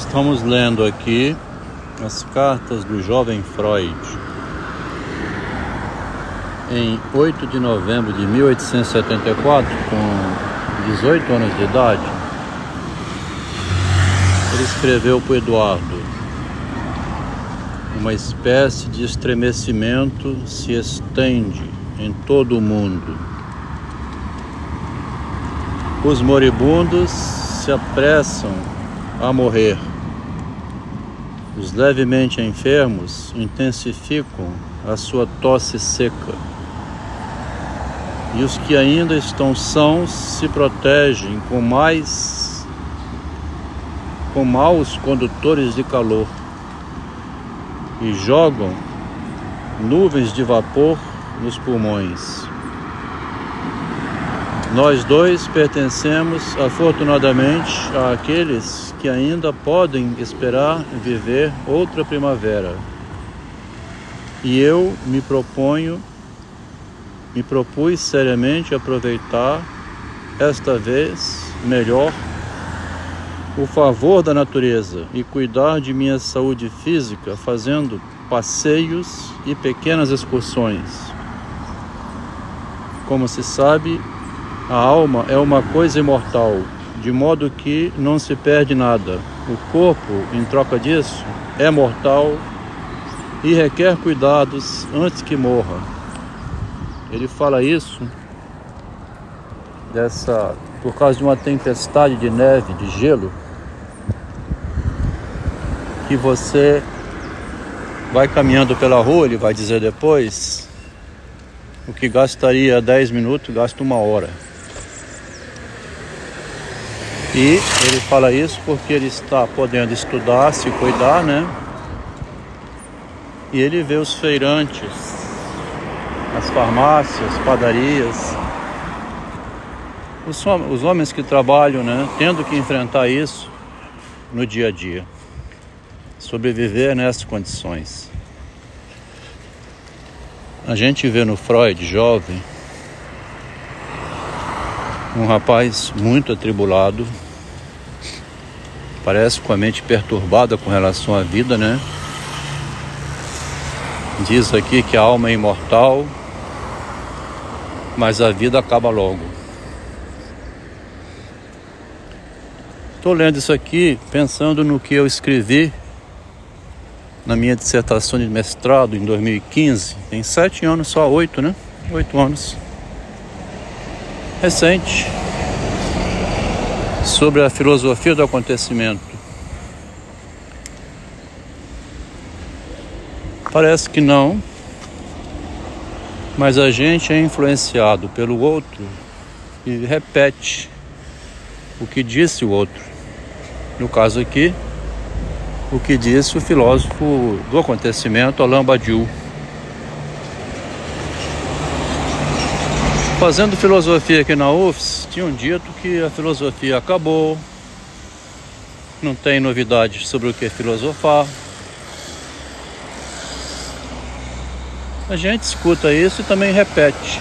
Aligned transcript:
Estamos 0.00 0.42
lendo 0.42 0.82
aqui 0.82 1.36
as 2.04 2.24
cartas 2.34 2.82
do 2.84 3.02
jovem 3.02 3.42
Freud. 3.42 3.94
Em 6.72 6.98
8 7.14 7.46
de 7.46 7.60
novembro 7.60 8.12
de 8.14 8.26
1874, 8.26 9.70
com 9.90 10.90
18 10.92 11.32
anos 11.32 11.56
de 11.56 11.64
idade, 11.64 12.02
ele 14.54 14.62
escreveu 14.64 15.20
para 15.20 15.36
Eduardo: 15.36 16.02
Uma 18.00 18.14
espécie 18.14 18.88
de 18.88 19.04
estremecimento 19.04 20.34
se 20.46 20.72
estende 20.72 21.62
em 21.98 22.12
todo 22.26 22.56
o 22.56 22.60
mundo. 22.60 23.16
Os 26.02 26.22
moribundos 26.22 27.10
se 27.10 27.70
apressam 27.70 28.50
a 29.20 29.32
morrer. 29.32 29.89
Os 31.60 31.74
levemente 31.74 32.40
enfermos 32.40 33.34
intensificam 33.36 34.48
a 34.88 34.96
sua 34.96 35.28
tosse 35.42 35.78
seca. 35.78 36.32
E 38.34 38.42
os 38.42 38.56
que 38.56 38.74
ainda 38.74 39.14
estão 39.14 39.54
sãos 39.54 40.10
se 40.10 40.48
protegem 40.48 41.38
com 41.50 41.60
mais 41.60 42.66
com 44.32 44.42
maus 44.42 44.96
condutores 44.98 45.74
de 45.74 45.84
calor 45.84 46.26
e 48.00 48.14
jogam 48.14 48.72
nuvens 49.80 50.32
de 50.32 50.42
vapor 50.42 50.96
nos 51.42 51.58
pulmões. 51.58 52.48
Nós 54.74 55.02
dois 55.02 55.48
pertencemos, 55.48 56.56
afortunadamente, 56.56 57.72
àqueles 58.12 58.94
que 59.00 59.08
ainda 59.08 59.52
podem 59.52 60.14
esperar 60.20 60.84
viver 61.02 61.52
outra 61.66 62.04
primavera. 62.04 62.76
E 64.44 64.60
eu 64.60 64.94
me 65.06 65.20
proponho, 65.20 66.00
me 67.34 67.42
propus 67.42 67.98
seriamente 67.98 68.72
aproveitar 68.72 69.60
esta 70.38 70.78
vez 70.78 71.52
melhor 71.64 72.12
o 73.58 73.66
favor 73.66 74.22
da 74.22 74.32
natureza 74.32 75.04
e 75.12 75.24
cuidar 75.24 75.80
de 75.80 75.92
minha 75.92 76.20
saúde 76.20 76.70
física 76.84 77.36
fazendo 77.36 78.00
passeios 78.30 79.32
e 79.44 79.52
pequenas 79.56 80.10
excursões. 80.10 81.12
Como 83.08 83.26
se 83.26 83.42
sabe, 83.42 84.00
a 84.70 84.76
alma 84.76 85.26
é 85.28 85.36
uma 85.36 85.60
coisa 85.60 85.98
imortal, 85.98 86.56
de 87.02 87.10
modo 87.10 87.50
que 87.50 87.92
não 87.98 88.20
se 88.20 88.36
perde 88.36 88.72
nada. 88.72 89.18
O 89.48 89.56
corpo, 89.72 90.12
em 90.32 90.44
troca 90.44 90.78
disso, 90.78 91.24
é 91.58 91.68
mortal 91.70 92.38
e 93.42 93.52
requer 93.52 93.96
cuidados 93.96 94.86
antes 94.94 95.22
que 95.22 95.34
morra. 95.34 95.76
Ele 97.10 97.26
fala 97.26 97.64
isso 97.64 98.00
dessa 99.92 100.54
por 100.80 100.94
causa 100.94 101.18
de 101.18 101.24
uma 101.24 101.36
tempestade 101.36 102.14
de 102.14 102.30
neve, 102.30 102.72
de 102.74 102.88
gelo, 102.90 103.32
que 106.06 106.16
você 106.16 106.80
vai 108.12 108.28
caminhando 108.28 108.76
pela 108.76 109.02
rua, 109.02 109.26
ele 109.26 109.36
vai 109.36 109.52
dizer 109.52 109.80
depois, 109.80 110.68
o 111.88 111.92
que 111.92 112.08
gastaria 112.08 112.80
10 112.80 113.10
minutos, 113.10 113.52
gasta 113.52 113.82
uma 113.82 113.96
hora. 113.96 114.30
E 117.34 117.60
ele 117.86 118.00
fala 118.08 118.32
isso 118.32 118.60
porque 118.66 118.92
ele 118.92 119.06
está 119.06 119.46
podendo 119.46 119.92
estudar, 119.92 120.52
se 120.52 120.68
cuidar, 120.72 121.22
né? 121.22 121.46
E 123.52 123.60
ele 123.60 123.82
vê 123.84 123.96
os 123.96 124.14
feirantes, 124.14 124.90
as 126.36 126.50
farmácias, 126.50 127.38
padarias, 127.44 128.36
os, 130.26 130.44
os 130.70 130.82
homens 130.82 131.12
que 131.12 131.22
trabalham, 131.22 131.84
né? 131.84 132.08
Tendo 132.18 132.44
que 132.44 132.56
enfrentar 132.56 133.08
isso 133.08 133.48
no 134.32 134.44
dia 134.44 134.68
a 134.68 134.70
dia. 134.72 135.04
Sobreviver 136.18 136.96
nessas 136.96 137.22
condições. 137.22 138.10
A 140.66 140.74
gente 140.74 141.08
vê 141.08 141.24
no 141.24 141.36
Freud 141.36 141.84
jovem 141.86 142.42
um 145.16 145.26
rapaz 145.26 145.92
muito 145.96 146.32
atribulado, 146.32 147.06
parece 149.04 149.40
com 149.40 149.52
a 149.52 149.56
mente 149.56 149.82
perturbada 149.82 150.56
com 150.56 150.70
relação 150.70 151.14
à 151.14 151.22
vida, 151.22 151.58
né? 151.58 151.80
Diz 154.26 154.52
aqui 154.54 154.82
que 154.82 154.96
a 154.96 155.00
alma 155.00 155.30
é 155.30 155.32
imortal, 155.32 156.06
mas 157.96 158.20
a 158.20 158.30
vida 158.30 158.58
acaba 158.58 158.90
logo. 158.90 159.24
Estou 162.96 163.14
lendo 163.14 163.38
isso 163.38 163.52
aqui 163.52 163.98
pensando 164.12 164.62
no 164.62 164.78
que 164.78 164.94
eu 164.94 165.06
escrevi 165.06 165.72
na 167.24 167.34
minha 167.34 167.56
dissertação 167.56 168.18
de 168.18 168.26
mestrado 168.26 168.94
em 168.94 169.04
2015. 169.04 169.96
Tem 170.10 170.22
sete 170.22 170.66
anos, 170.66 170.88
só 170.88 171.10
oito, 171.10 171.40
né? 171.40 171.54
Oito 171.90 172.18
anos 172.18 172.56
recente 174.40 175.06
sobre 177.04 177.42
a 177.42 177.50
filosofia 177.50 178.14
do 178.14 178.22
acontecimento. 178.22 179.02
Parece 183.52 183.90
que 183.90 184.00
não, 184.00 184.40
mas 186.38 186.56
a 186.56 186.70
gente 186.70 187.12
é 187.12 187.20
influenciado 187.20 188.08
pelo 188.08 188.40
outro 188.40 188.82
e 189.66 189.84
repete 189.84 190.70
o 191.80 191.86
que 191.86 192.02
disse 192.02 192.44
o 192.44 192.50
outro. 192.50 192.82
No 193.78 193.88
caso 193.88 194.20
aqui, 194.20 194.54
o 195.70 195.78
que 195.78 195.98
disse 195.98 196.38
o 196.38 196.40
filósofo 196.40 197.38
do 197.50 197.58
acontecimento 197.58 198.42
Alain 198.42 198.64
Badiou. 198.64 199.06
Fazendo 203.20 203.54
filosofia 203.54 204.22
aqui 204.22 204.34
na 204.34 204.50
UFS, 204.50 205.06
tinham 205.10 205.30
dito 205.30 205.70
que 205.82 206.02
a 206.02 206.08
filosofia 206.08 206.78
acabou, 206.78 207.36
não 209.02 209.14
tem 209.14 209.38
novidade 209.38 210.06
sobre 210.06 210.30
o 210.30 210.32
que 210.32 210.48
filosofar. 210.48 211.26
A 215.06 215.16
gente 215.16 215.42
escuta 215.42 215.92
isso 215.92 216.22
e 216.22 216.24
também 216.24 216.50
repete. 216.50 217.20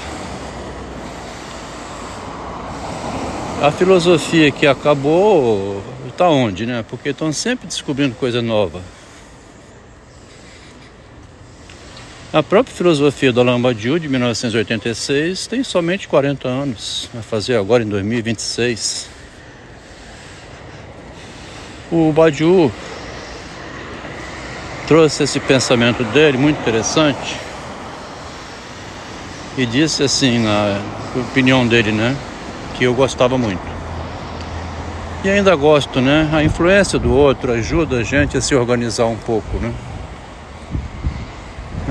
A 3.61 3.69
filosofia 3.69 4.49
que 4.51 4.65
acabou 4.65 5.83
está 6.07 6.29
onde, 6.29 6.65
né? 6.65 6.81
Porque 6.89 7.09
estão 7.09 7.33
sempre 7.33 7.67
descobrindo 7.67 8.15
coisa 8.15 8.41
nova. 8.41 8.81
A 12.31 12.43
própria 12.43 12.75
filosofia 12.75 13.33
do 13.33 13.41
Alain 13.41 13.59
Badiou, 13.59 13.97
de 13.97 14.07
1986, 14.07 15.47
tem 15.47 15.63
somente 15.63 16.07
40 16.07 16.47
anos, 16.47 17.09
vai 17.11 17.23
fazer 17.23 17.55
agora 17.55 17.81
em 17.81 17.87
2026. 17.89 19.09
O 21.91 22.13
Badiou 22.13 22.71
trouxe 24.87 25.23
esse 25.23 25.39
pensamento 25.39 26.03
dele, 26.03 26.37
muito 26.37 26.59
interessante, 26.59 27.35
e 29.57 29.65
disse 29.65 30.03
assim, 30.03 30.37
na 30.37 30.79
opinião 31.15 31.67
dele, 31.67 31.91
né, 31.91 32.15
que 32.77 32.83
eu 32.83 32.93
gostava 32.93 33.39
muito. 33.39 33.67
E 35.23 35.29
ainda 35.29 35.55
gosto, 35.55 35.99
né? 35.99 36.29
A 36.31 36.43
influência 36.43 36.99
do 36.99 37.11
outro 37.11 37.51
ajuda 37.53 37.97
a 37.97 38.03
gente 38.03 38.37
a 38.37 38.41
se 38.41 38.53
organizar 38.53 39.07
um 39.07 39.17
pouco, 39.17 39.57
né? 39.57 39.73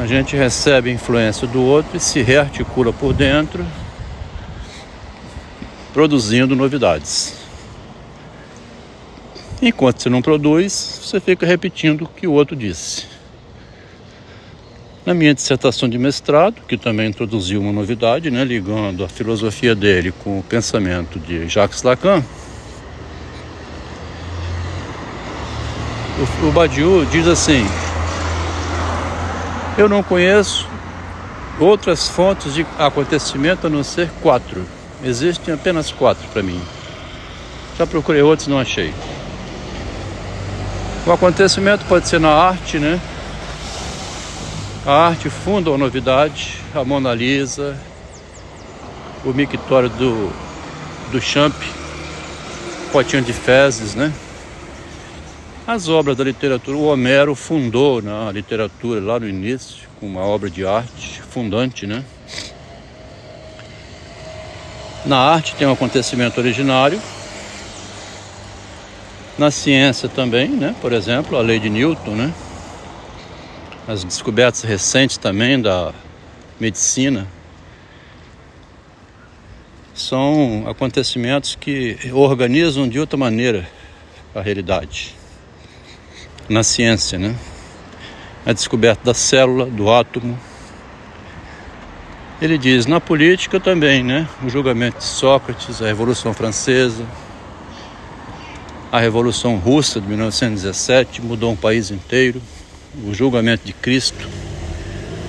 Gente 0.09 0.35
recebe 0.35 0.89
a 0.89 0.93
influência 0.95 1.47
do 1.47 1.63
outro 1.63 1.99
e 1.99 2.01
se 2.01 2.23
rearticula 2.23 2.95
por 2.95 3.13
dentro, 3.13 3.63
produzindo 5.93 6.57
novidades. 6.57 7.35
Enquanto 9.61 10.03
você 10.03 10.09
não 10.09 10.23
produz, 10.23 11.03
você 11.05 11.21
fica 11.21 11.45
repetindo 11.45 12.05
o 12.05 12.09
que 12.09 12.27
o 12.27 12.33
outro 12.33 12.57
disse. 12.57 13.05
Na 15.05 15.13
minha 15.13 15.35
dissertação 15.35 15.87
de 15.87 15.99
mestrado, 15.99 16.63
que 16.67 16.79
também 16.79 17.11
introduziu 17.11 17.61
uma 17.61 17.71
novidade, 17.71 18.31
né, 18.31 18.43
ligando 18.45 19.05
a 19.05 19.09
filosofia 19.11 19.75
dele 19.75 20.11
com 20.25 20.39
o 20.39 20.43
pensamento 20.43 21.21
de 21.21 21.47
Jacques 21.49 21.83
Lacan, 21.83 22.25
o 26.43 26.51
Badiou 26.51 27.05
diz 27.05 27.27
assim: 27.27 27.67
eu 29.79 29.89
não 29.89 30.03
conheço 30.03 30.67
outras 31.61 32.09
fontes 32.09 32.53
de 32.53 32.67
acontecimento 32.77 33.69
a 33.69 33.71
não 33.71 33.85
ser 33.85 34.11
quatro. 34.21 34.67
Existem 35.05 35.55
apenas 35.55 35.93
quatro 35.93 36.27
para 36.33 36.43
mim. 36.43 36.61
Já 37.79 37.87
procurei 37.87 38.21
outros 38.21 38.49
não 38.49 38.59
achei. 38.59 38.93
O 41.07 41.13
acontecimento 41.13 41.85
pode 41.85 42.09
ser 42.09 42.19
na 42.19 42.31
arte, 42.31 42.81
né? 42.81 43.01
A 44.85 45.07
arte 45.07 45.31
funda 45.31 45.71
uma 45.71 45.79
novidade, 45.79 46.57
a 46.75 46.83
Mona 46.83 47.15
Lisa, 47.15 47.79
o 49.25 49.33
mictório 49.33 49.89
do, 49.89 50.33
do 51.13 51.21
Champ, 51.21 51.55
potinho 52.91 53.23
de 53.23 53.33
fezes, 53.33 53.95
né? 53.95 54.13
As 55.69 55.87
obras 55.87 56.17
da 56.17 56.25
literatura, 56.25 56.79
o 56.79 56.87
Homero 56.87 57.35
fundou 57.35 58.01
na 58.01 58.25
né, 58.25 58.33
literatura 58.33 59.03
lá 59.03 59.21
no 59.21 59.29
início, 59.29 59.87
com 60.01 60.07
uma 60.07 60.23
obra 60.23 60.49
de 60.49 60.65
arte 60.65 61.21
fundante, 61.21 61.87
né? 61.87 62.03
Na 65.05 65.19
arte 65.19 65.55
tem 65.57 65.69
um 65.69 65.73
acontecimento 65.73 66.39
originário, 66.41 66.99
na 69.37 69.51
ciência 69.51 70.09
também, 70.09 70.49
né? 70.49 70.75
Por 70.81 70.91
exemplo, 70.91 71.37
a 71.37 71.43
lei 71.43 71.59
de 71.59 71.69
Newton, 71.69 72.17
né? 72.17 72.33
As 73.87 74.03
descobertas 74.03 74.63
recentes 74.63 75.19
também 75.19 75.61
da 75.61 75.93
medicina 76.59 77.29
são 79.93 80.65
acontecimentos 80.67 81.55
que 81.55 81.99
organizam 82.15 82.89
de 82.89 82.99
outra 82.99 83.19
maneira 83.19 83.69
a 84.35 84.41
realidade. 84.41 85.18
Na 86.49 86.63
ciência, 86.63 87.19
né? 87.19 87.35
A 88.47 88.53
descoberta 88.53 89.03
da 89.05 89.13
célula, 89.13 89.67
do 89.67 89.91
átomo. 89.91 90.39
Ele 92.41 92.57
diz 92.57 92.87
na 92.87 93.01
política 93.01 93.61
também, 93.61 94.03
né? 94.03 94.27
O 94.43 94.49
julgamento 94.49 94.99
de 94.99 95.05
Sócrates, 95.05 95.83
a 95.83 95.87
Revolução 95.87 96.33
Francesa, 96.33 97.05
a 98.91 98.99
Revolução 98.99 99.57
Russa 99.57 100.01
de 100.01 100.09
1917 100.09 101.21
mudou 101.21 101.53
um 101.53 101.57
país 101.57 101.91
inteiro. 101.91 102.41
O 103.05 103.13
julgamento 103.13 103.67
de 103.67 103.75
Cristo, 103.75 104.27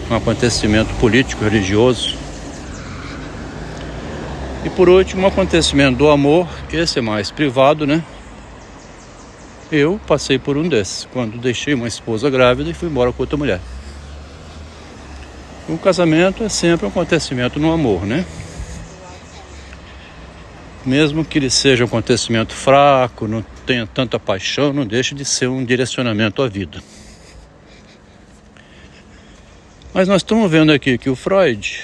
um 0.10 0.16
acontecimento 0.16 0.94
político 0.96 1.44
religioso. 1.44 2.18
E 4.64 4.70
por 4.70 4.88
último, 4.88 5.24
um 5.24 5.28
acontecimento 5.28 5.98
do 5.98 6.10
amor, 6.10 6.48
esse 6.72 7.00
é 7.00 7.02
mais 7.02 7.32
privado, 7.32 7.86
né? 7.86 8.02
Eu 9.72 10.00
passei 10.08 10.40
por 10.40 10.58
um 10.58 10.68
desses, 10.68 11.08
quando 11.14 11.38
deixei 11.38 11.74
uma 11.74 11.88
esposa 11.88 12.30
grávida 12.30 12.70
e 12.70 12.74
fui 12.74 12.90
embora 12.90 13.12
com 13.12 13.22
outra 13.22 13.38
mulher. 13.38 13.60
O 15.68 15.78
casamento 15.78 16.44
é 16.44 16.50
sempre 16.50 16.86
um 16.86 16.90
acontecimento 16.90 17.60
no 17.60 17.72
amor, 17.72 18.06
né? 18.06 18.26
mesmo 20.86 21.26
que 21.26 21.38
ele 21.38 21.50
seja 21.50 21.84
um 21.84 21.88
acontecimento 21.88 22.54
fraco, 22.54 23.28
não 23.28 23.46
tenha 23.66 23.86
tanta 23.86 24.20
paixão, 24.20 24.74
não 24.74 24.86
deixe 24.86 25.14
de 25.14 25.26
ser 25.26 25.48
um 25.48 25.64
direcionamento 25.64 26.42
à 26.42 26.48
vida. 26.48 26.82
Mas 29.94 30.08
nós 30.08 30.22
estamos 30.22 30.50
vendo 30.50 30.72
aqui 30.72 30.98
que 30.98 31.10
o 31.10 31.16
Freud 31.16 31.82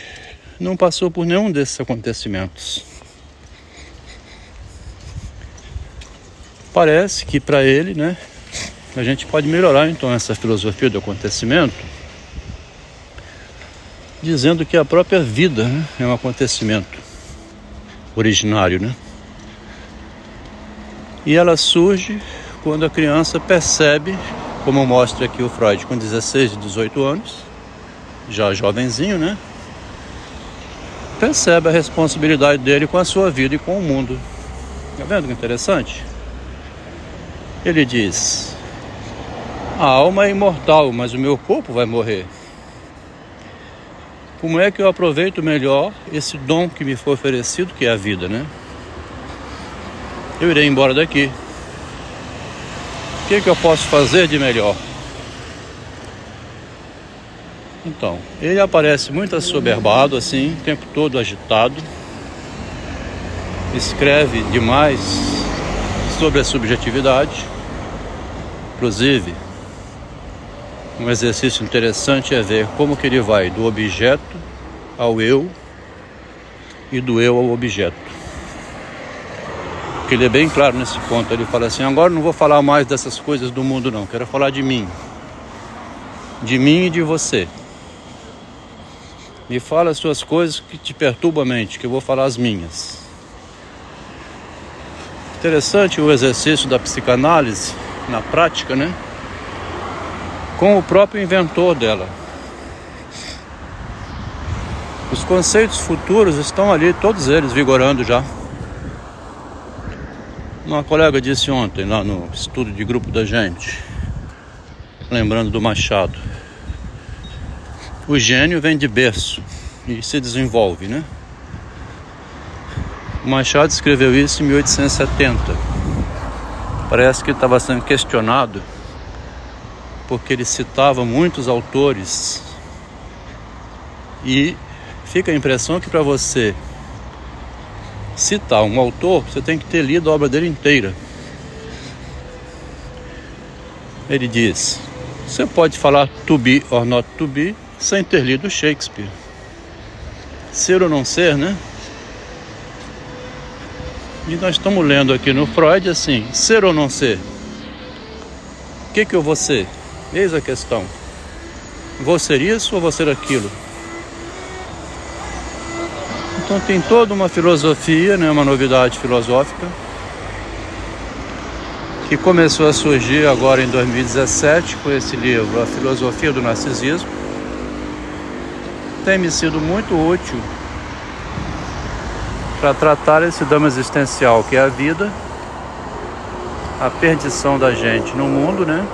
não 0.59 0.77
passou 0.77 1.11
por 1.11 1.25
nenhum 1.25 1.51
desses 1.51 1.79
acontecimentos. 1.79 2.94
Parece 6.75 7.25
que 7.25 7.39
para 7.39 7.63
ele, 7.63 7.93
né, 7.93 8.17
a 8.97 9.01
gente 9.01 9.25
pode 9.25 9.47
melhorar 9.47 9.89
então 9.89 10.11
essa 10.11 10.35
filosofia 10.35 10.89
do 10.89 10.97
acontecimento, 10.97 11.73
dizendo 14.21 14.65
que 14.65 14.75
a 14.75 14.83
própria 14.83 15.21
vida 15.21 15.63
né, 15.63 15.85
é 16.01 16.05
um 16.05 16.13
acontecimento 16.13 16.99
originário, 18.13 18.81
né? 18.81 18.93
E 21.25 21.33
ela 21.33 21.55
surge 21.55 22.21
quando 22.61 22.83
a 22.83 22.89
criança 22.89 23.39
percebe, 23.39 24.13
como 24.65 24.85
mostra 24.85 25.27
aqui 25.27 25.41
o 25.41 25.47
Freud 25.47 25.85
com 25.85 25.97
16 25.97 26.55
e 26.55 26.57
18 26.57 27.01
anos, 27.01 27.35
já 28.29 28.53
jovenzinho, 28.53 29.17
né? 29.17 29.37
Percebe 31.21 31.69
a 31.69 31.71
responsabilidade 31.71 32.61
dele 32.61 32.85
com 32.85 32.97
a 32.97 33.05
sua 33.05 33.31
vida 33.31 33.55
e 33.55 33.57
com 33.57 33.79
o 33.79 33.81
mundo. 33.81 34.19
Tá 34.97 35.05
vendo 35.05 35.27
que 35.27 35.31
interessante? 35.31 36.03
Ele 37.65 37.83
diz: 37.83 38.55
A 39.79 39.85
alma 39.85 40.27
é 40.27 40.29
imortal, 40.29 40.93
mas 40.93 41.13
o 41.13 41.17
meu 41.17 41.35
corpo 41.35 41.73
vai 41.73 41.85
morrer. 41.85 42.27
Como 44.39 44.59
é 44.59 44.69
que 44.69 44.79
eu 44.79 44.87
aproveito 44.87 45.41
melhor 45.41 45.91
esse 46.13 46.37
dom 46.37 46.69
que 46.69 46.83
me 46.83 46.95
foi 46.95 47.13
oferecido, 47.13 47.73
que 47.73 47.85
é 47.85 47.89
a 47.89 47.95
vida, 47.95 48.27
né? 48.27 48.45
Eu 50.39 50.51
irei 50.51 50.67
embora 50.67 50.93
daqui. 50.93 51.31
O 53.23 53.27
que, 53.27 53.41
que 53.41 53.49
eu 53.49 53.55
posso 53.55 53.87
fazer 53.87 54.27
de 54.27 54.37
melhor? 54.37 54.75
Então, 57.83 58.19
ele 58.39 58.59
aparece 58.59 59.11
muito 59.11 59.35
assoberbado, 59.35 60.15
assim, 60.15 60.53
o 60.53 60.63
tempo 60.63 60.85
todo 60.93 61.17
agitado. 61.17 61.75
Escreve 63.73 64.43
demais 64.51 64.99
sobre 66.19 66.39
a 66.39 66.43
subjetividade. 66.43 67.54
Inclusive, 68.85 69.33
um 70.99 71.09
exercício 71.09 71.65
interessante 71.65 72.35
é 72.35 72.41
ver 72.43 72.67
como 72.77 72.95
que 72.95 73.07
ele 73.07 73.19
vai 73.19 73.49
do 73.49 73.65
objeto 73.65 74.21
ao 74.95 75.19
eu 75.19 75.49
e 76.91 77.01
do 77.01 77.19
eu 77.19 77.35
ao 77.35 77.49
objeto. 77.49 77.95
Porque 80.01 80.13
ele 80.13 80.25
é 80.25 80.29
bem 80.29 80.47
claro 80.47 80.77
nesse 80.77 80.99
ponto. 81.09 81.33
Ele 81.33 81.45
fala 81.45 81.65
assim: 81.65 81.81
agora 81.81 82.11
não 82.11 82.21
vou 82.21 82.31
falar 82.31 82.61
mais 82.61 82.85
dessas 82.85 83.19
coisas 83.19 83.49
do 83.49 83.63
mundo, 83.63 83.91
não. 83.91 84.05
Quero 84.05 84.27
falar 84.27 84.51
de 84.51 84.61
mim. 84.61 84.87
De 86.43 86.59
mim 86.59 86.85
e 86.85 86.89
de 86.91 87.01
você. 87.01 87.47
Me 89.49 89.59
fala 89.59 89.89
as 89.89 89.97
suas 89.97 90.23
coisas 90.23 90.59
que 90.59 90.77
te 90.77 90.93
perturbam 90.93 91.41
a 91.41 91.45
mente, 91.45 91.79
que 91.79 91.87
eu 91.87 91.89
vou 91.89 92.01
falar 92.01 92.25
as 92.25 92.37
minhas. 92.37 92.99
Interessante 95.39 95.99
o 95.99 96.11
exercício 96.11 96.69
da 96.69 96.77
psicanálise 96.77 97.73
na 98.09 98.21
prática, 98.21 98.75
né? 98.75 98.93
com 100.57 100.77
o 100.77 100.83
próprio 100.83 101.21
inventor 101.21 101.75
dela. 101.75 102.07
Os 105.11 105.23
conceitos 105.23 105.79
futuros 105.79 106.37
estão 106.37 106.71
ali, 106.71 106.93
todos 106.93 107.27
eles 107.27 107.51
vigorando 107.51 108.03
já. 108.03 108.23
Uma 110.65 110.83
colega 110.83 111.21
disse 111.21 111.51
ontem, 111.51 111.85
lá 111.85 112.03
no 112.03 112.27
estudo 112.33 112.71
de 112.71 112.83
grupo 112.83 113.11
da 113.11 113.23
gente, 113.23 113.79
lembrando 115.11 115.51
do 115.51 115.61
Machado: 115.61 116.17
o 118.07 118.17
gênio 118.17 118.59
vem 118.59 118.77
de 118.77 118.87
berço 118.87 119.43
e 119.87 120.01
se 120.01 120.19
desenvolve, 120.19 120.87
né? 120.87 121.03
O 123.23 123.29
Machado 123.29 123.69
escreveu 123.69 124.13
isso 124.15 124.41
em 124.41 124.47
1870. 124.47 125.74
Parece 126.95 127.25
que 127.25 127.31
estava 127.31 127.59
sendo 127.59 127.81
questionado 127.81 128.63
porque 130.07 130.31
ele 130.31 130.45
citava 130.45 131.03
muitos 131.03 131.49
autores 131.49 132.41
e 134.23 134.55
fica 135.03 135.29
a 135.29 135.35
impressão 135.35 135.77
que 135.77 135.89
para 135.89 136.01
você 136.01 136.55
citar 138.15 138.63
um 138.63 138.79
autor, 138.79 139.25
você 139.25 139.41
tem 139.41 139.57
que 139.57 139.65
ter 139.65 139.81
lido 139.81 140.09
a 140.09 140.13
obra 140.13 140.29
dele 140.29 140.47
inteira. 140.47 140.95
Ele 144.09 144.29
diz: 144.29 144.79
você 145.27 145.45
pode 145.45 145.77
falar 145.77 146.07
to 146.25 146.37
be 146.37 146.63
or 146.69 146.85
not 146.85 147.05
to 147.17 147.27
be 147.27 147.53
sem 147.77 148.05
ter 148.05 148.21
lido 148.21 148.49
Shakespeare. 148.49 149.09
Ser 150.53 150.81
ou 150.81 150.87
não 150.87 151.03
ser, 151.03 151.35
né? 151.35 151.57
E 154.27 154.35
nós 154.37 154.55
estamos 154.55 154.83
lendo 154.83 155.13
aqui 155.13 155.31
no 155.31 155.45
Freud 155.45 155.87
assim: 155.87 156.25
ser 156.33 156.65
ou 156.65 156.73
não 156.73 156.89
ser? 156.89 157.19
O 158.89 158.93
que, 158.93 159.05
que 159.05 159.15
eu 159.15 159.21
vou 159.21 159.35
ser? 159.35 159.67
Eis 160.11 160.33
a 160.33 160.41
questão. 160.41 160.83
Vou 161.99 162.17
ser 162.17 162.41
isso 162.41 162.73
ou 162.73 162.81
vou 162.81 162.91
ser 162.91 163.07
aquilo? 163.07 163.49
Então 166.43 166.59
tem 166.61 166.81
toda 166.81 167.13
uma 167.13 167.29
filosofia, 167.29 168.17
né, 168.17 168.29
uma 168.29 168.43
novidade 168.43 168.97
filosófica, 168.97 169.67
que 172.09 172.17
começou 172.17 172.67
a 172.67 172.73
surgir 172.73 173.27
agora 173.27 173.61
em 173.61 173.67
2017 173.67 174.75
com 174.77 174.91
esse 174.91 175.15
livro, 175.15 175.61
A 175.61 175.65
Filosofia 175.65 176.31
do 176.31 176.41
Narcisismo. 176.41 177.09
Tem 179.03 179.19
me 179.19 179.29
sido 179.29 179.59
muito 179.59 179.95
útil 179.95 180.39
para 182.59 182.73
tratar 182.73 183.23
esse 183.23 183.43
dama 183.45 183.67
existencial 183.67 184.43
que 184.43 184.55
é 184.55 184.61
a 184.61 184.67
vida, 184.67 185.11
a 186.81 186.89
perdição 186.89 187.57
da 187.59 187.71
gente 187.71 188.15
no 188.15 188.25
mundo, 188.25 188.65
né? 188.65 188.85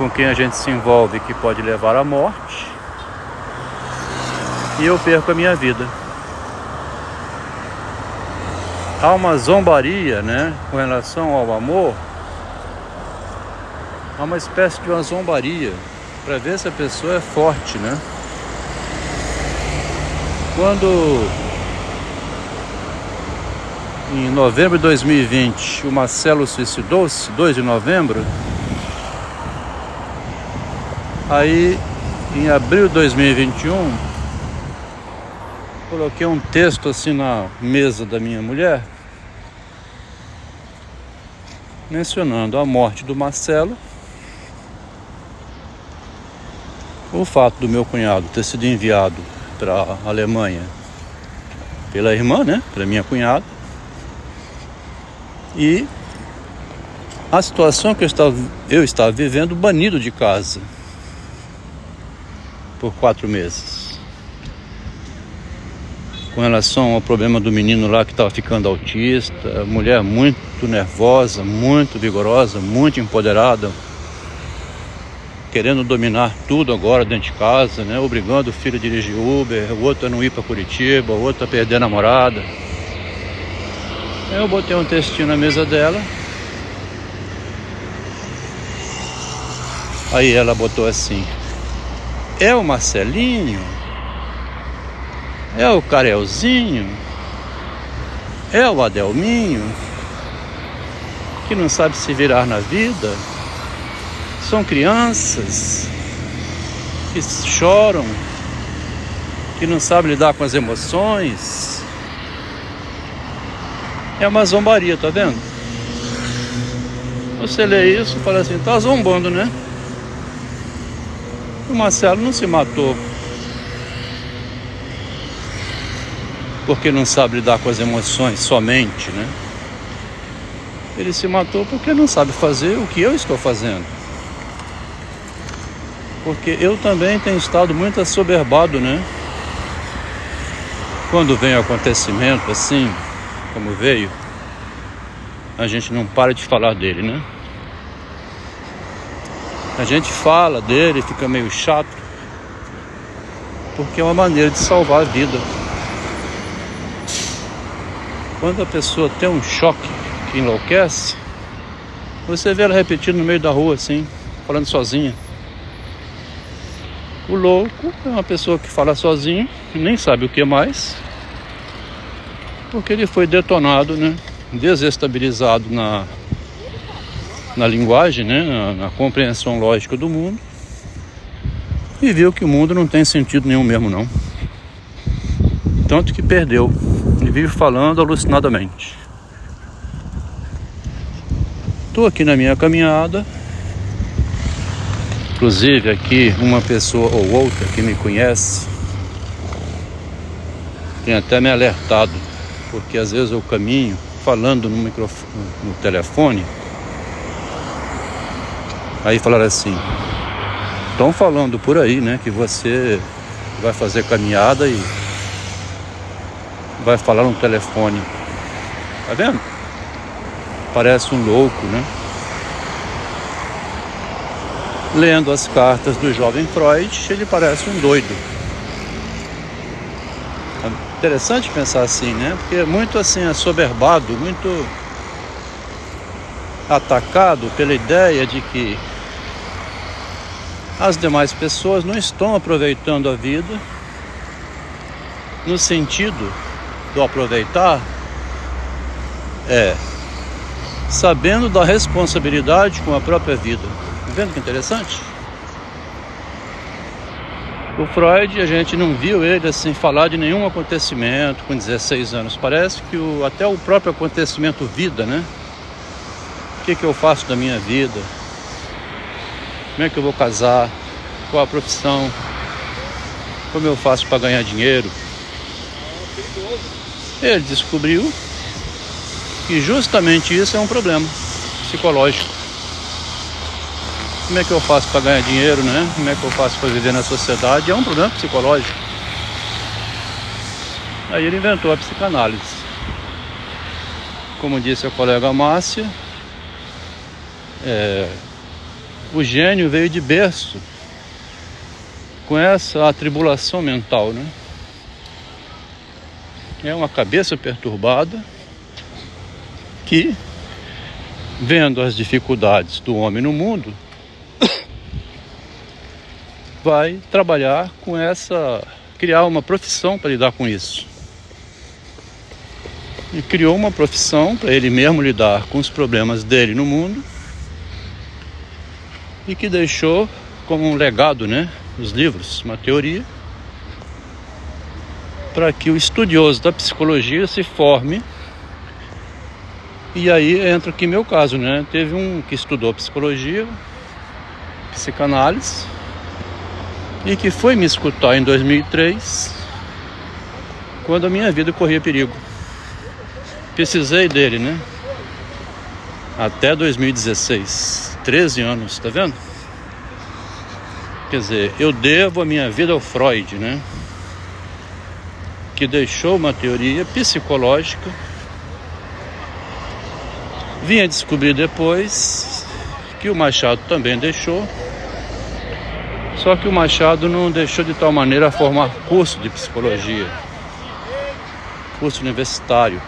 com 0.00 0.08
quem 0.08 0.24
a 0.24 0.32
gente 0.32 0.56
se 0.56 0.70
envolve 0.70 1.20
que 1.20 1.34
pode 1.34 1.60
levar 1.60 1.94
à 1.94 2.02
morte 2.02 2.66
e 4.78 4.86
eu 4.86 4.98
perco 4.98 5.30
a 5.30 5.34
minha 5.34 5.54
vida. 5.54 5.86
Há 9.02 9.12
uma 9.12 9.36
zombaria, 9.36 10.22
né, 10.22 10.54
com 10.70 10.78
relação 10.78 11.34
ao 11.34 11.52
amor, 11.52 11.92
a 14.18 14.24
uma 14.24 14.38
espécie 14.38 14.80
de 14.80 14.90
uma 14.90 15.02
zombaria 15.02 15.74
para 16.24 16.38
ver 16.38 16.58
se 16.58 16.66
a 16.66 16.72
pessoa 16.72 17.16
é 17.16 17.20
forte, 17.20 17.76
né? 17.76 17.98
Quando 20.56 21.28
em 24.12 24.28
novembro 24.30 24.76
de 24.76 24.82
2020 24.82 25.86
o 25.86 25.92
Marcelo 25.92 26.46
suicidou-se, 26.46 27.30
2 27.32 27.56
de 27.56 27.62
novembro, 27.62 28.24
aí 31.28 31.78
em 32.34 32.50
abril 32.50 32.88
de 32.88 32.94
2021 32.94 33.92
coloquei 35.88 36.26
um 36.26 36.40
texto 36.40 36.88
assim 36.88 37.12
na 37.12 37.46
mesa 37.60 38.04
da 38.04 38.18
minha 38.18 38.42
mulher 38.42 38.82
mencionando 41.88 42.56
a 42.58 42.64
morte 42.64 43.04
do 43.04 43.14
Marcelo, 43.16 43.76
o 47.12 47.24
fato 47.24 47.56
do 47.60 47.68
meu 47.68 47.84
cunhado 47.84 48.26
ter 48.32 48.44
sido 48.44 48.64
enviado 48.64 49.16
para 49.58 49.72
a 49.72 50.08
Alemanha 50.08 50.62
pela 51.92 52.14
irmã, 52.14 52.44
né, 52.44 52.62
pela 52.72 52.86
minha 52.86 53.02
cunhada, 53.02 53.44
e 55.56 55.86
a 57.30 57.40
situação 57.40 57.94
que 57.94 58.02
eu 58.02 58.06
estava, 58.06 58.34
eu 58.68 58.82
estava 58.82 59.12
vivendo 59.12 59.54
banido 59.54 60.00
de 60.00 60.10
casa 60.10 60.60
por 62.80 62.92
quatro 62.94 63.28
meses. 63.28 64.00
Com 66.34 66.40
relação 66.40 66.94
ao 66.94 67.00
problema 67.00 67.38
do 67.40 67.52
menino 67.52 67.88
lá 67.88 68.04
que 68.04 68.12
estava 68.12 68.30
ficando 68.30 68.68
autista, 68.68 69.64
mulher 69.64 70.02
muito 70.02 70.66
nervosa, 70.66 71.44
muito 71.44 71.98
vigorosa, 71.98 72.60
muito 72.60 73.00
empoderada, 73.00 73.70
querendo 75.52 75.82
dominar 75.82 76.32
tudo 76.46 76.72
agora 76.72 77.04
dentro 77.04 77.32
de 77.32 77.38
casa, 77.38 77.84
né? 77.84 77.98
Obrigando 77.98 78.50
o 78.50 78.52
filho 78.52 78.76
a 78.76 78.80
dirigir 78.80 79.16
Uber, 79.16 79.72
o 79.72 79.82
outro 79.82 80.06
a 80.06 80.10
não 80.10 80.22
ir 80.22 80.30
para 80.30 80.42
Curitiba, 80.42 81.12
o 81.12 81.20
outro 81.20 81.44
a 81.44 81.48
perder 81.48 81.76
a 81.76 81.80
namorada. 81.80 82.42
Eu 84.32 84.46
botei 84.46 84.76
um 84.76 84.84
textinho 84.84 85.26
na 85.26 85.36
mesa 85.36 85.66
dela. 85.66 86.00
Aí 90.12 90.32
ela 90.32 90.54
botou 90.54 90.86
assim: 90.86 91.26
É 92.38 92.54
o 92.54 92.62
Marcelinho? 92.62 93.60
É 95.58 95.68
o 95.68 95.82
Carelzinho? 95.82 96.88
É 98.52 98.70
o 98.70 98.80
Adelminho? 98.80 99.64
Que 101.48 101.56
não 101.56 101.68
sabe 101.68 101.96
se 101.96 102.14
virar 102.14 102.46
na 102.46 102.60
vida? 102.60 103.12
São 104.48 104.62
crianças 104.62 105.88
que 107.12 107.20
choram, 107.20 108.06
que 109.58 109.66
não 109.66 109.80
sabem 109.80 110.12
lidar 110.12 110.34
com 110.34 110.44
as 110.44 110.54
emoções 110.54 111.79
é 114.20 114.28
uma 114.28 114.44
zombaria, 114.44 114.96
tá 114.96 115.08
vendo? 115.08 115.36
Você 117.40 117.64
lê 117.64 117.98
isso 117.98 118.18
e 118.18 118.20
fala 118.20 118.40
assim, 118.40 118.58
tá 118.58 118.78
zombando, 118.78 119.30
né? 119.30 119.50
O 121.70 121.74
Marcelo 121.74 122.20
não 122.20 122.32
se 122.32 122.46
matou 122.46 122.94
porque 126.66 126.92
não 126.92 127.04
sabe 127.04 127.36
lidar 127.36 127.58
com 127.58 127.68
as 127.68 127.80
emoções 127.80 128.38
somente, 128.38 129.10
né? 129.10 129.26
Ele 130.96 131.12
se 131.12 131.26
matou 131.26 131.64
porque 131.64 131.94
não 131.94 132.06
sabe 132.06 132.30
fazer 132.30 132.76
o 132.76 132.86
que 132.86 133.00
eu 133.00 133.14
estou 133.14 133.38
fazendo. 133.38 133.84
Porque 136.22 136.58
eu 136.60 136.76
também 136.76 137.18
tenho 137.18 137.38
estado 137.38 137.74
muito 137.74 138.00
assoberbado, 138.00 138.78
né? 138.78 139.02
Quando 141.10 141.36
vem 141.36 141.56
um 141.56 141.60
acontecimento 141.60 142.50
assim, 142.50 142.88
como 143.52 143.72
veio, 143.72 144.10
a 145.58 145.66
gente 145.66 145.92
não 145.92 146.06
para 146.06 146.32
de 146.32 146.42
falar 146.44 146.74
dele, 146.74 147.02
né? 147.02 147.22
A 149.78 149.84
gente 149.84 150.10
fala 150.10 150.60
dele, 150.60 151.02
fica 151.02 151.28
meio 151.28 151.50
chato, 151.50 151.88
porque 153.76 154.00
é 154.00 154.04
uma 154.04 154.14
maneira 154.14 154.50
de 154.50 154.58
salvar 154.58 155.02
a 155.02 155.04
vida. 155.04 155.38
Quando 158.40 158.62
a 158.62 158.66
pessoa 158.66 159.10
tem 159.18 159.28
um 159.28 159.42
choque 159.42 159.88
que 160.30 160.38
enlouquece, 160.38 161.16
você 162.26 162.54
vê 162.54 162.62
ela 162.62 162.74
repetindo 162.74 163.16
no 163.16 163.24
meio 163.24 163.40
da 163.40 163.50
rua 163.50 163.74
assim, 163.74 164.06
falando 164.46 164.66
sozinha. 164.66 165.14
O 167.28 167.34
louco 167.34 167.92
é 168.04 168.08
uma 168.08 168.22
pessoa 168.22 168.58
que 168.58 168.68
fala 168.68 168.94
sozinho, 168.94 169.48
nem 169.74 169.96
sabe 169.96 170.24
o 170.24 170.28
que 170.28 170.44
mais, 170.44 170.96
porque 172.70 172.92
ele 172.92 173.06
foi 173.06 173.26
detonado, 173.26 173.96
né? 173.96 174.16
Desestabilizado 174.52 175.64
na, 175.70 176.04
na 177.56 177.66
linguagem, 177.66 178.24
né? 178.24 178.42
Na, 178.42 178.84
na, 178.84 178.90
compreensão 178.90 179.58
lógica 179.58 179.96
do 179.96 180.08
mundo 180.08 180.38
e 182.00 182.12
viu 182.12 182.32
que 182.32 182.44
o 182.44 182.48
mundo 182.48 182.74
não 182.74 182.86
tem 182.86 183.04
sentido 183.04 183.46
nenhum 183.46 183.64
mesmo 183.64 183.90
não. 183.90 184.08
Tanto 185.86 186.14
que 186.14 186.22
perdeu 186.22 186.72
e 187.20 187.30
vive 187.30 187.48
falando 187.48 188.00
alucinadamente. 188.00 188.96
Estou 191.88 192.06
aqui 192.06 192.24
na 192.24 192.36
minha 192.36 192.56
caminhada. 192.56 193.26
Inclusive 195.34 195.90
aqui 195.90 196.34
uma 196.40 196.60
pessoa 196.60 197.10
ou 197.10 197.30
outra 197.32 197.66
que 197.74 197.82
me 197.82 197.94
conhece 197.94 198.68
tem 201.04 201.14
até 201.14 201.40
me 201.40 201.50
alertado 201.50 202.12
porque 202.70 202.98
às 202.98 203.12
vezes 203.12 203.32
eu 203.32 203.42
caminho 203.42 203.96
falando 204.24 204.68
no 204.68 204.76
microfone, 204.76 205.32
no 205.64 205.74
telefone. 205.74 206.44
Aí 209.04 209.18
falaram 209.18 209.44
assim: 209.44 209.76
estão 210.92 211.12
falando 211.12 211.58
por 211.58 211.78
aí, 211.78 212.00
né, 212.00 212.18
que 212.22 212.30
você 212.30 213.00
vai 213.62 213.72
fazer 213.72 214.04
caminhada 214.04 214.66
e 214.66 214.80
vai 216.84 216.96
falar 216.96 217.24
no 217.24 217.34
telefone. 217.34 218.00
Tá 219.06 219.14
vendo? 219.14 219.40
Parece 220.72 221.14
um 221.14 221.24
louco, 221.24 221.66
né? 221.66 221.84
Lendo 224.94 225.30
as 225.32 225.46
cartas 225.48 225.96
do 225.96 226.12
jovem 226.12 226.46
Freud, 226.46 227.06
ele 227.10 227.24
parece 227.24 227.68
um 227.70 227.80
doido. 227.80 228.39
Interessante 231.00 231.48
pensar 231.48 231.80
assim, 231.80 232.12
né? 232.12 232.36
Porque 232.38 232.56
é 232.56 232.64
muito 232.66 232.98
assim 232.98 233.22
assoberbado, 233.22 234.12
muito 234.18 234.66
atacado 236.68 237.50
pela 237.56 237.72
ideia 237.72 238.26
de 238.26 238.42
que 238.42 238.78
as 240.78 240.98
demais 240.98 241.32
pessoas 241.32 241.84
não 241.84 241.96
estão 241.96 242.34
aproveitando 242.34 243.08
a 243.08 243.14
vida 243.14 243.58
no 245.46 245.56
sentido 245.56 246.30
do 246.94 247.02
aproveitar 247.02 247.80
é 249.48 249.74
sabendo 250.90 251.48
da 251.48 251.64
responsabilidade 251.64 252.82
com 252.82 252.94
a 252.94 253.00
própria 253.00 253.36
vida. 253.36 253.66
Vendo 254.14 254.34
que 254.34 254.38
interessante? 254.38 255.00
O 257.80 257.86
Freud, 257.86 258.38
a 258.38 258.44
gente 258.44 258.76
não 258.76 258.94
viu 258.94 259.24
ele 259.24 259.48
assim 259.48 259.72
falar 259.72 260.08
de 260.08 260.18
nenhum 260.18 260.46
acontecimento 260.46 261.42
com 261.44 261.56
16 261.56 262.12
anos. 262.12 262.36
Parece 262.36 262.82
que 262.90 262.96
o, 262.98 263.24
até 263.24 263.46
o 263.46 263.56
próprio 263.56 263.90
acontecimento 263.90 264.66
vida, 264.66 265.06
né? 265.06 265.24
O 266.60 266.64
que, 266.66 266.74
que 266.74 266.84
eu 266.84 266.92
faço 266.92 267.24
da 267.24 267.34
minha 267.34 267.58
vida? 267.58 267.98
Como 269.74 269.86
é 269.86 269.88
que 269.88 269.96
eu 269.96 270.02
vou 270.02 270.12
casar? 270.12 270.68
Qual 271.30 271.42
a 271.42 271.46
profissão? 271.46 272.12
Como 273.50 273.66
eu 273.66 273.74
faço 273.74 274.06
para 274.08 274.18
ganhar 274.18 274.42
dinheiro? 274.42 274.90
Ele 277.22 277.40
descobriu 277.40 278.12
que 279.46 279.58
justamente 279.58 280.38
isso 280.38 280.54
é 280.54 280.60
um 280.60 280.66
problema 280.66 281.08
psicológico. 281.62 282.39
Como 284.30 284.38
é 284.38 284.44
que 284.44 284.52
eu 284.52 284.60
faço 284.60 284.88
para 284.90 285.00
ganhar 285.00 285.22
dinheiro, 285.22 285.60
né? 285.60 285.92
Como 285.96 286.08
é 286.08 286.14
que 286.14 286.22
eu 286.22 286.30
faço 286.30 286.56
para 286.60 286.68
viver 286.68 286.92
na 286.92 287.02
sociedade? 287.02 287.68
É 287.68 287.74
um 287.74 287.82
problema 287.82 288.08
psicológico. 288.10 288.78
Aí 291.10 291.24
ele 291.24 291.38
inventou 291.38 291.72
a 291.72 291.76
psicanálise. 291.76 292.54
Como 294.40 294.60
disse 294.60 294.86
a 294.86 294.90
colega 294.92 295.32
Márcia, 295.32 295.84
é, 297.66 298.08
o 299.12 299.24
gênio 299.24 299.68
veio 299.68 299.88
de 299.88 300.00
berço 300.00 300.58
com 302.28 302.38
essa 302.38 302.88
atribulação 302.88 303.60
mental, 303.60 304.12
né? 304.12 304.24
É 306.62 306.72
uma 306.72 306.88
cabeça 306.88 307.36
perturbada 307.36 308.24
que, 309.86 310.14
vendo 311.40 311.82
as 311.82 311.96
dificuldades 311.96 312.78
do 312.78 312.94
homem 312.94 313.20
no 313.20 313.32
mundo, 313.32 313.74
vai 316.62 316.98
trabalhar 317.10 317.70
com 317.82 317.96
essa, 317.96 318.62
criar 318.98 319.24
uma 319.24 319.42
profissão 319.42 319.98
para 319.98 320.10
lidar 320.10 320.32
com 320.32 320.46
isso. 320.46 320.86
E 323.12 323.22
criou 323.22 323.56
uma 323.56 323.70
profissão 323.70 324.36
para 324.36 324.52
ele 324.52 324.70
mesmo 324.70 325.02
lidar 325.02 325.46
com 325.46 325.58
os 325.58 325.68
problemas 325.68 326.22
dele 326.22 326.54
no 326.54 326.64
mundo 326.64 327.02
e 329.26 329.34
que 329.34 329.48
deixou 329.48 330.08
como 330.46 330.64
um 330.64 330.74
legado, 330.74 331.26
né, 331.26 331.48
os 331.78 331.90
livros, 331.90 332.42
uma 332.42 332.56
teoria 332.56 333.04
para 335.34 335.52
que 335.52 335.70
o 335.70 335.76
estudioso 335.76 336.42
da 336.42 336.52
psicologia 336.52 337.26
se 337.26 337.42
forme. 337.42 338.02
E 339.94 340.10
aí 340.10 340.40
entra 340.48 340.70
aqui 340.70 340.86
meu 340.86 341.04
caso, 341.04 341.36
né? 341.36 341.64
Teve 341.70 341.94
um 341.94 342.22
que 342.28 342.34
estudou 342.34 342.72
psicologia, 342.74 343.46
psicanálise, 344.72 345.66
e 347.04 347.16
que 347.16 347.30
foi 347.30 347.56
me 347.56 347.64
escutar 347.64 348.16
em 348.16 348.22
2003, 348.22 349.34
quando 350.84 351.06
a 351.06 351.10
minha 351.10 351.30
vida 351.32 351.52
corria 351.52 351.80
perigo. 351.80 352.12
Precisei 353.54 354.08
dele, 354.08 354.38
né? 354.38 354.58
Até 356.18 356.54
2016, 356.54 357.98
13 358.04 358.42
anos, 358.42 358.78
tá 358.78 358.88
vendo? 358.88 359.14
Quer 361.10 361.18
dizer, 361.18 361.54
eu 361.58 361.72
devo 361.72 362.20
a 362.20 362.24
minha 362.24 362.50
vida 362.50 362.72
ao 362.72 362.80
Freud, 362.80 363.36
né? 363.36 363.60
que 365.60 365.66
deixou 365.66 366.16
uma 366.16 366.32
teoria 366.32 366.86
psicológica. 366.86 367.90
Vinha 370.64 370.88
descobrir 370.88 371.34
depois 371.34 372.46
que 372.98 373.10
o 373.10 373.14
Machado 373.14 373.60
também 373.68 373.98
deixou. 373.98 374.48
Só 376.22 376.36
que 376.36 376.46
o 376.46 376.52
Machado 376.52 377.08
não 377.08 377.30
deixou 377.30 377.64
de 377.64 377.74
tal 377.74 377.90
maneira 377.90 378.28
a 378.28 378.30
formar 378.30 378.70
curso 378.88 379.18
de 379.18 379.28
psicologia, 379.28 380.06
curso 381.78 382.00
universitário. 382.02 382.80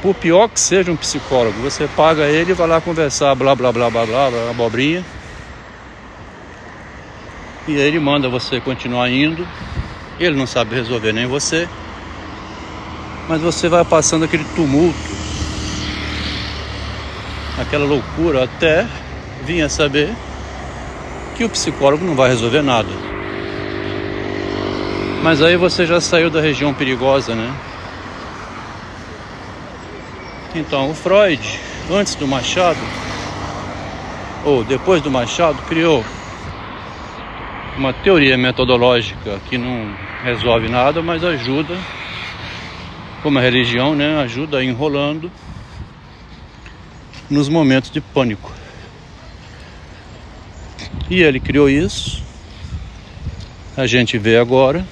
Por 0.00 0.14
pior 0.14 0.48
que 0.48 0.58
seja 0.58 0.90
um 0.90 0.96
psicólogo, 0.96 1.60
você 1.60 1.88
paga 1.96 2.24
ele 2.24 2.52
e 2.52 2.54
vai 2.54 2.66
lá 2.66 2.80
conversar, 2.80 3.34
blá 3.34 3.54
blá 3.54 3.72
blá 3.72 3.90
blá 3.90 4.06
blá, 4.06 4.30
blá 4.30 4.50
abobrinha. 4.50 5.04
E 7.68 7.76
aí 7.76 7.82
ele 7.82 8.00
manda 8.00 8.28
você 8.28 8.60
continuar 8.60 9.08
indo 9.10 9.46
ele 10.24 10.36
não 10.36 10.46
sabe 10.46 10.74
resolver 10.74 11.12
nem 11.12 11.26
você. 11.26 11.68
Mas 13.28 13.40
você 13.40 13.68
vai 13.68 13.84
passando 13.84 14.24
aquele 14.24 14.44
tumulto, 14.56 14.98
aquela 17.58 17.84
loucura, 17.84 18.44
até 18.44 18.86
vir 19.44 19.62
a 19.62 19.68
saber 19.68 20.14
que 21.34 21.44
o 21.44 21.48
psicólogo 21.48 22.04
não 22.04 22.14
vai 22.14 22.28
resolver 22.28 22.62
nada. 22.62 22.88
Mas 25.22 25.40
aí 25.40 25.56
você 25.56 25.86
já 25.86 26.00
saiu 26.00 26.28
da 26.28 26.40
região 26.40 26.74
perigosa, 26.74 27.34
né? 27.34 27.54
Então, 30.54 30.90
o 30.90 30.94
Freud, 30.94 31.40
antes 31.90 32.14
do 32.14 32.26
Machado, 32.26 32.80
ou 34.44 34.64
depois 34.64 35.00
do 35.00 35.10
Machado, 35.10 35.62
criou 35.62 36.04
uma 37.76 37.92
teoria 37.92 38.36
metodológica 38.36 39.40
que 39.48 39.56
não 39.56 39.94
resolve 40.22 40.68
nada, 40.68 41.00
mas 41.00 41.24
ajuda, 41.24 41.76
como 43.22 43.38
a 43.38 43.42
religião, 43.42 43.94
né? 43.94 44.20
Ajuda 44.22 44.62
enrolando 44.62 45.30
nos 47.30 47.48
momentos 47.48 47.90
de 47.90 48.00
pânico. 48.00 48.52
E 51.12 51.22
ele 51.22 51.38
criou 51.38 51.68
isso. 51.68 52.22
A 53.76 53.86
gente 53.86 54.16
vê 54.16 54.38
agora 54.38 54.82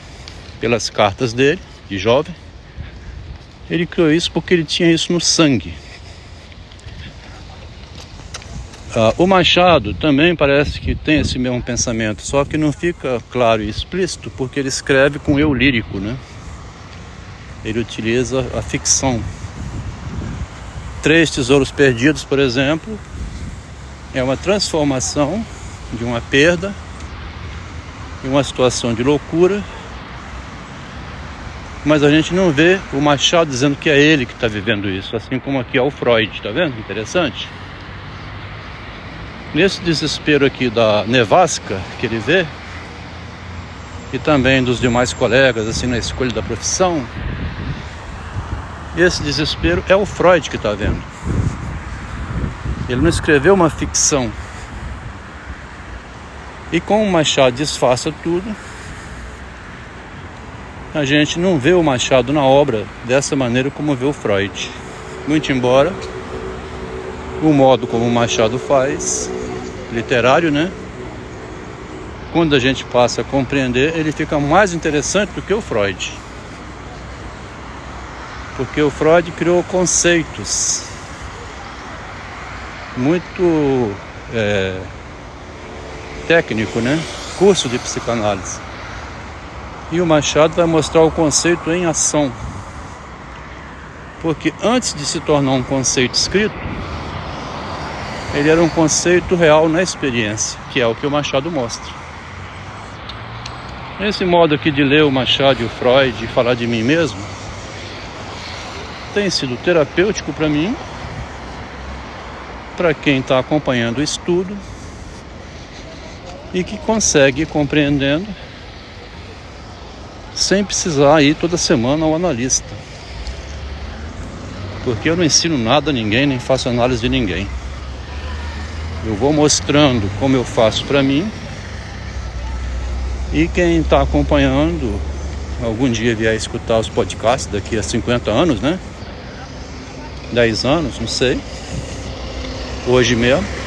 pelas 0.60 0.90
cartas 0.90 1.32
dele, 1.32 1.58
de 1.88 1.96
jovem. 1.96 2.34
Ele 3.70 3.86
criou 3.86 4.12
isso 4.12 4.30
porque 4.30 4.52
ele 4.52 4.64
tinha 4.64 4.92
isso 4.92 5.14
no 5.14 5.18
sangue. 5.18 5.72
Ah, 8.94 9.14
o 9.16 9.26
Machado 9.26 9.94
também 9.94 10.36
parece 10.36 10.78
que 10.78 10.94
tem 10.94 11.20
esse 11.20 11.38
mesmo 11.38 11.62
pensamento, 11.62 12.20
só 12.20 12.44
que 12.44 12.58
não 12.58 12.70
fica 12.70 13.18
claro 13.30 13.62
e 13.62 13.70
explícito 13.70 14.28
porque 14.28 14.60
ele 14.60 14.68
escreve 14.68 15.18
com 15.18 15.40
eu 15.40 15.54
lírico, 15.54 15.98
né? 15.98 16.18
Ele 17.64 17.78
utiliza 17.78 18.46
a 18.54 18.60
ficção. 18.60 19.22
Três 21.02 21.30
Tesouros 21.30 21.70
Perdidos, 21.70 22.24
por 22.24 22.38
exemplo, 22.38 23.00
é 24.12 24.22
uma 24.22 24.36
transformação 24.36 25.42
de 25.92 26.04
uma 26.04 26.20
perda 26.20 26.74
em 28.24 28.28
uma 28.28 28.44
situação 28.44 28.92
de 28.94 29.02
loucura, 29.02 29.62
mas 31.84 32.02
a 32.02 32.10
gente 32.10 32.34
não 32.34 32.50
vê 32.50 32.78
o 32.92 33.00
Machado 33.00 33.50
dizendo 33.50 33.76
que 33.76 33.88
é 33.88 33.98
ele 33.98 34.26
que 34.26 34.34
está 34.34 34.46
vivendo 34.46 34.88
isso, 34.88 35.16
assim 35.16 35.38
como 35.38 35.58
aqui 35.58 35.78
é 35.78 35.82
o 35.82 35.90
Freud, 35.90 36.40
tá 36.42 36.50
vendo? 36.50 36.78
Interessante. 36.78 37.48
Nesse 39.54 39.80
desespero 39.80 40.44
aqui 40.44 40.68
da 40.68 41.04
nevasca 41.06 41.80
que 41.98 42.06
ele 42.06 42.18
vê, 42.18 42.46
e 44.12 44.18
também 44.18 44.62
dos 44.62 44.80
demais 44.80 45.12
colegas, 45.12 45.68
assim, 45.68 45.86
na 45.86 45.96
escolha 45.96 46.32
da 46.32 46.42
profissão, 46.42 47.04
esse 48.96 49.22
desespero 49.22 49.84
é 49.88 49.94
o 49.94 50.04
Freud 50.04 50.50
que 50.50 50.56
está 50.56 50.72
vendo. 50.72 51.00
Ele 52.88 53.00
não 53.00 53.08
escreveu 53.08 53.54
uma 53.54 53.70
ficção. 53.70 54.30
E 56.72 56.80
com 56.80 57.02
o 57.02 57.10
Machado 57.10 57.56
disfarça 57.56 58.12
tudo, 58.22 58.54
a 60.94 61.04
gente 61.04 61.38
não 61.38 61.58
vê 61.58 61.72
o 61.72 61.82
Machado 61.82 62.32
na 62.32 62.44
obra 62.44 62.84
dessa 63.04 63.34
maneira 63.34 63.70
como 63.70 63.94
vê 63.94 64.04
o 64.04 64.12
Freud. 64.12 64.70
Muito 65.26 65.52
embora 65.52 65.92
o 67.42 67.52
modo 67.52 67.86
como 67.86 68.06
o 68.06 68.10
Machado 68.10 68.58
faz 68.58 69.30
literário, 69.92 70.50
né? 70.50 70.70
Quando 72.32 72.54
a 72.54 72.58
gente 72.58 72.84
passa 72.84 73.22
a 73.22 73.24
compreender, 73.24 73.96
ele 73.96 74.12
fica 74.12 74.38
mais 74.38 74.72
interessante 74.72 75.30
do 75.30 75.42
que 75.42 75.52
o 75.52 75.60
Freud. 75.60 76.12
Porque 78.56 78.80
o 78.80 78.90
Freud 78.90 79.32
criou 79.32 79.62
conceitos 79.64 80.84
muito 82.96 83.92
é, 84.32 84.78
técnico, 86.30 86.78
né? 86.78 86.96
Curso 87.40 87.68
de 87.68 87.76
psicanálise. 87.76 88.60
E 89.90 90.00
o 90.00 90.06
Machado 90.06 90.54
vai 90.54 90.64
mostrar 90.64 91.02
o 91.02 91.10
conceito 91.10 91.72
em 91.72 91.86
ação. 91.86 92.30
Porque 94.22 94.54
antes 94.62 94.94
de 94.94 95.04
se 95.04 95.18
tornar 95.18 95.50
um 95.50 95.62
conceito 95.64 96.14
escrito, 96.14 96.54
ele 98.32 98.48
era 98.48 98.62
um 98.62 98.68
conceito 98.68 99.34
real 99.34 99.68
na 99.68 99.82
experiência, 99.82 100.56
que 100.70 100.80
é 100.80 100.86
o 100.86 100.94
que 100.94 101.04
o 101.04 101.10
Machado 101.10 101.50
mostra. 101.50 101.92
Esse 103.98 104.24
modo 104.24 104.54
aqui 104.54 104.70
de 104.70 104.84
ler 104.84 105.02
o 105.02 105.10
Machado 105.10 105.60
e 105.60 105.66
o 105.66 105.68
Freud 105.68 106.24
e 106.24 106.28
falar 106.28 106.54
de 106.54 106.64
mim 106.64 106.84
mesmo 106.84 107.18
tem 109.12 109.28
sido 109.28 109.56
terapêutico 109.56 110.32
para 110.32 110.48
mim, 110.48 110.76
para 112.76 112.94
quem 112.94 113.18
está 113.18 113.40
acompanhando 113.40 113.98
o 113.98 114.02
estudo 114.02 114.56
e 116.52 116.64
que 116.64 116.76
consegue 116.78 117.42
ir 117.42 117.46
compreendendo 117.46 118.26
sem 120.34 120.64
precisar 120.64 121.22
ir 121.22 121.34
toda 121.34 121.56
semana 121.56 122.04
ao 122.04 122.14
analista. 122.14 122.66
Porque 124.84 125.10
eu 125.10 125.16
não 125.16 125.24
ensino 125.24 125.58
nada 125.58 125.90
a 125.90 125.92
ninguém, 125.92 126.26
nem 126.26 126.38
faço 126.38 126.68
análise 126.68 127.00
de 127.02 127.08
ninguém. 127.08 127.46
Eu 129.06 129.14
vou 129.14 129.32
mostrando 129.32 130.10
como 130.18 130.36
eu 130.36 130.44
faço 130.44 130.84
para 130.84 131.02
mim. 131.02 131.30
E 133.32 133.46
quem 133.48 133.80
está 133.80 134.02
acompanhando, 134.02 135.00
algum 135.62 135.90
dia 135.90 136.14
vier 136.14 136.34
escutar 136.34 136.78
os 136.78 136.88
podcasts 136.88 137.46
daqui 137.46 137.78
a 137.78 137.82
50 137.82 138.30
anos, 138.30 138.60
né? 138.60 138.78
10 140.32 140.64
anos, 140.64 140.98
não 140.98 141.06
sei. 141.06 141.38
Hoje 142.86 143.14
mesmo. 143.14 143.59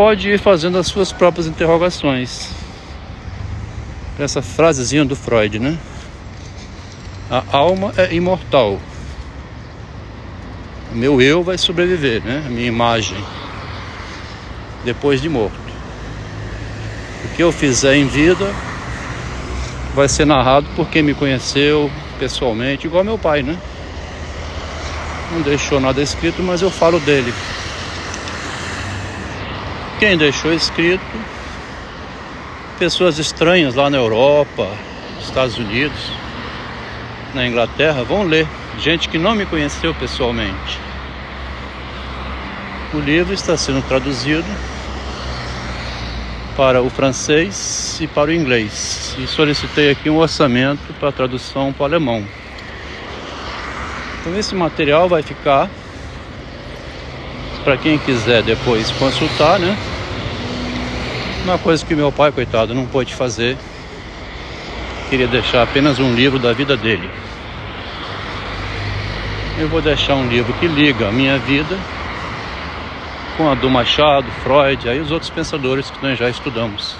Pode 0.00 0.30
ir 0.30 0.38
fazendo 0.38 0.78
as 0.78 0.86
suas 0.86 1.12
próprias 1.12 1.46
interrogações. 1.46 2.48
Essa 4.18 4.40
frasezinha 4.40 5.04
do 5.04 5.14
Freud, 5.14 5.58
né? 5.58 5.76
A 7.30 7.42
alma 7.50 7.92
é 7.98 8.14
imortal. 8.14 8.80
O 10.90 10.96
meu 10.96 11.20
eu 11.20 11.42
vai 11.42 11.58
sobreviver, 11.58 12.24
né? 12.24 12.42
A 12.46 12.48
minha 12.48 12.66
imagem 12.66 13.18
depois 14.86 15.20
de 15.20 15.28
morto. 15.28 15.60
O 17.26 17.36
que 17.36 17.42
eu 17.42 17.52
fizer 17.52 17.94
em 17.94 18.06
vida 18.06 18.50
vai 19.94 20.08
ser 20.08 20.24
narrado 20.24 20.66
por 20.74 20.88
quem 20.88 21.02
me 21.02 21.12
conheceu 21.12 21.90
pessoalmente, 22.18 22.86
igual 22.86 23.04
meu 23.04 23.18
pai, 23.18 23.42
né? 23.42 23.58
Não 25.30 25.42
deixou 25.42 25.78
nada 25.78 26.00
escrito, 26.00 26.42
mas 26.42 26.62
eu 26.62 26.70
falo 26.70 26.98
dele. 27.00 27.34
Quem 30.00 30.16
deixou 30.16 30.50
escrito 30.54 31.04
pessoas 32.78 33.18
estranhas 33.18 33.74
lá 33.74 33.90
na 33.90 33.98
Europa, 33.98 34.66
Estados 35.20 35.58
Unidos, 35.58 36.10
na 37.34 37.46
Inglaterra, 37.46 38.02
vão 38.02 38.22
ler. 38.22 38.48
Gente 38.78 39.10
que 39.10 39.18
não 39.18 39.34
me 39.34 39.44
conheceu 39.44 39.94
pessoalmente. 39.94 40.80
O 42.94 42.98
livro 42.98 43.34
está 43.34 43.58
sendo 43.58 43.86
traduzido 43.86 44.48
para 46.56 46.80
o 46.80 46.88
francês 46.88 47.98
e 48.00 48.06
para 48.06 48.30
o 48.30 48.32
inglês. 48.32 49.14
E 49.18 49.26
solicitei 49.26 49.90
aqui 49.90 50.08
um 50.08 50.16
orçamento 50.16 50.94
para 50.98 51.12
tradução 51.12 51.74
para 51.74 51.82
o 51.82 51.84
alemão. 51.84 52.24
Então 54.18 54.34
esse 54.38 54.54
material 54.54 55.10
vai 55.10 55.22
ficar 55.22 55.68
para 57.62 57.76
quem 57.76 57.98
quiser 57.98 58.42
depois 58.42 58.90
consultar, 58.92 59.58
né? 59.58 59.76
Uma 61.44 61.58
coisa 61.58 61.84
que 61.84 61.94
meu 61.94 62.12
pai, 62.12 62.30
coitado, 62.30 62.74
não 62.74 62.86
pôde 62.86 63.14
fazer. 63.14 63.56
Queria 65.08 65.26
deixar 65.26 65.62
apenas 65.62 65.98
um 65.98 66.14
livro 66.14 66.38
da 66.38 66.52
vida 66.52 66.76
dele. 66.76 67.10
Eu 69.58 69.68
vou 69.68 69.80
deixar 69.80 70.14
um 70.14 70.28
livro 70.28 70.52
que 70.54 70.66
liga 70.66 71.08
a 71.08 71.12
minha 71.12 71.38
vida 71.38 71.76
com 73.36 73.50
a 73.50 73.54
do 73.54 73.70
Machado, 73.70 74.26
Freud, 74.42 74.86
aí 74.86 75.00
os 75.00 75.10
outros 75.10 75.30
pensadores 75.30 75.90
que 75.90 76.02
nós 76.02 76.18
já 76.18 76.28
estudamos. 76.28 76.94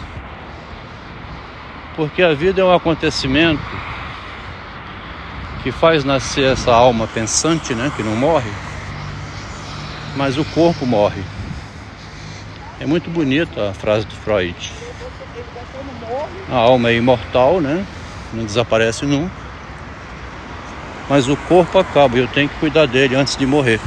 Porque 1.95 2.23
a 2.23 2.33
vida 2.33 2.63
é 2.63 2.65
um 2.65 2.75
acontecimento 2.75 3.63
que 5.63 5.71
faz 5.71 6.03
nascer 6.03 6.51
essa 6.51 6.73
alma 6.73 7.07
pensante, 7.07 7.75
né, 7.75 7.93
que 7.95 8.03
não 8.03 8.17
morre, 8.17 8.51
mas 10.17 10.39
o 10.39 10.45
corpo 10.47 10.87
morre. 10.87 11.23
É 12.81 12.87
muito 12.87 13.11
bonita 13.11 13.69
a 13.69 13.75
frase 13.75 14.07
do 14.07 14.15
Freud. 14.15 14.73
A 16.49 16.57
alma 16.57 16.89
é 16.89 16.95
imortal, 16.95 17.61
né? 17.61 17.87
Não 18.33 18.43
desaparece 18.43 19.05
nunca. 19.05 19.37
Mas 21.07 21.29
o 21.29 21.37
corpo 21.37 21.79
acaba 21.79 22.17
e 22.17 22.21
eu 22.21 22.29
tenho 22.29 22.49
que 22.49 22.59
cuidar 22.59 22.87
dele 22.87 23.15
antes 23.15 23.37
de 23.37 23.45
morrer. 23.45 23.79